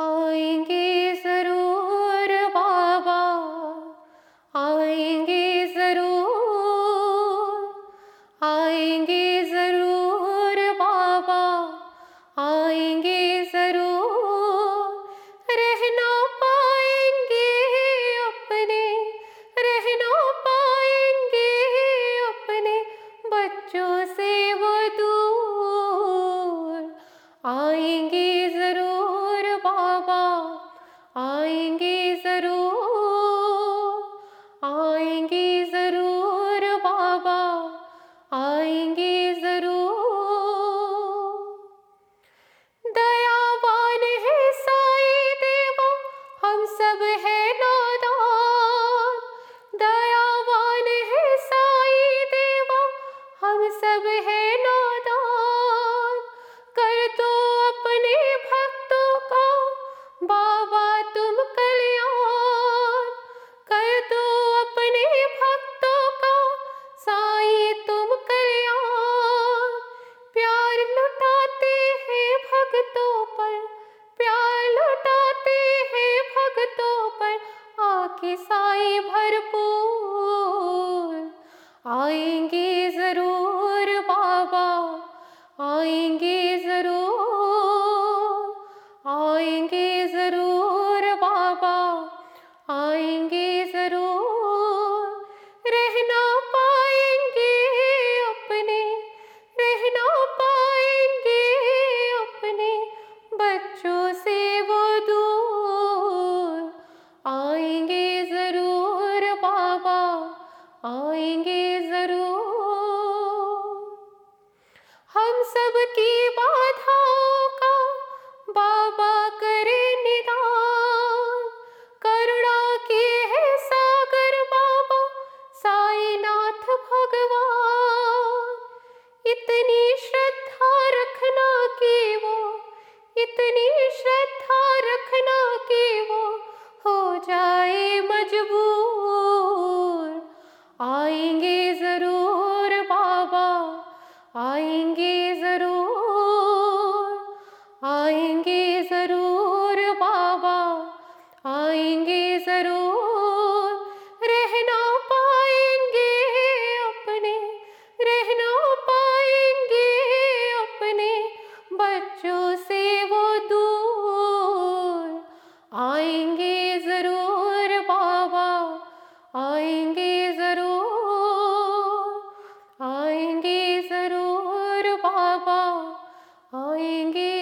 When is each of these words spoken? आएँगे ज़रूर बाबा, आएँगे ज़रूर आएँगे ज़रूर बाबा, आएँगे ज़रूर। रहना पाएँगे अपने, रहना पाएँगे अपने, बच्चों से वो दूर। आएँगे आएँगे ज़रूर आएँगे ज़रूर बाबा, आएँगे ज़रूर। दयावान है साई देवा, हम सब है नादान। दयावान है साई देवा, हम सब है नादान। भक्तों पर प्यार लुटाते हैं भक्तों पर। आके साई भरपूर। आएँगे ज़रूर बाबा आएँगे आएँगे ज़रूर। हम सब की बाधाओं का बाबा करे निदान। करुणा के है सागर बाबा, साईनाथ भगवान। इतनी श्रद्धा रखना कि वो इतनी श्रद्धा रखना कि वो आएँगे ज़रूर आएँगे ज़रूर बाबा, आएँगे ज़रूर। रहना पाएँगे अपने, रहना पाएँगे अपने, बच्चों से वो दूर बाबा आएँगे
आएँगे 0.00 1.14
ज़रूर 1.14 2.30
बाबा, 2.50 3.22
आएँगे 4.54 5.66
ज़रूर 5.66 6.08
आएँगे 8.42 9.42
ज़रूर 9.44 10.62
बाबा, 10.78 11.42
आएँगे 12.38 13.44
ज़रूर। 13.44 14.88
रहना 15.50 16.10
पाएँगे 16.42 17.50
अपने, 18.22 18.82
रहना 19.58 20.12
पाएँगे 20.46 21.52
अपने, 22.28 22.76
बच्चों 23.34 24.04
से 24.14 24.32
वो 24.54 24.74
दूर। 24.98 26.90
आएँगे 27.44 28.39
आएँगे 31.16 32.16
ज़रूर 32.16 32.70
आएँगे 34.64 35.64
ज़रूर 35.64 36.66
बाबा, 36.84 37.40
आएँगे 38.32 39.34
ज़रूर। 39.34 39.80
दयावान 42.84 44.02
है 44.24 44.38
साई 44.52 45.34
देवा, 45.42 45.88
हम 46.44 46.64
सब 46.76 47.02
है 47.26 47.40
नादान। 47.60 49.18
दयावान 49.74 50.86
है 51.12 51.36
साई 51.48 52.24
देवा, 52.34 52.80
हम 53.42 53.68
सब 53.80 54.06
है 54.28 54.42
नादान। 54.62 55.09
भक्तों 72.80 73.24
पर 73.36 73.54
प्यार 74.18 74.66
लुटाते 74.72 75.54
हैं 75.92 76.20
भक्तों 76.28 77.08
पर। 77.10 77.32
आके 77.84 78.32
साई 78.36 79.00
भरपूर। 79.00 81.16
आएँगे 81.92 82.90
ज़रूर 82.90 83.88
बाबा 84.08 84.68
आएँगे 85.64 86.39
आएँगे 110.84 111.80
ज़रूर। 111.80 112.46
हम 115.14 115.42
सब 115.42 115.74
की 115.96 116.28
बाधाओं 116.28 117.48
का 117.58 117.72
बाबा 118.50 119.28
करे 119.28 119.82
निदान। 120.04 121.42
करुणा 122.02 122.76
के 122.86 123.02
है 123.32 123.56
सागर 123.58 124.40
बाबा, 124.54 125.00
साईनाथ 125.52 126.64
भगवान। 126.88 128.56
इतनी 129.26 129.96
श्रद्धा 130.06 130.72
रखना 130.96 131.66
कि 131.76 132.16
वो 132.16 132.36
इतनी 133.16 133.68
श्रद्धा 133.98 134.62
रखना 134.88 135.40
कि 135.68 136.00
वो 136.10 136.29
आएँगे 144.34 145.34
ज़रूर 145.34 145.88
आएँगे 147.84 148.82
ज़रूर 148.82 149.78
बाबा, 150.00 150.58
आएँगे 151.46 152.38
ज़रूर। 152.38 153.72
रहना 154.24 154.78
पाएँगे 155.10 156.12
अपने, 156.80 157.34
रहना 158.00 158.52
पाएँगे 158.86 159.88
अपने, 160.60 161.12
बच्चों 161.74 162.56
से 162.56 162.82
वो 163.04 163.24
दूर 163.48 163.79
बाबा 175.04 175.60
आएँगे 176.54 177.39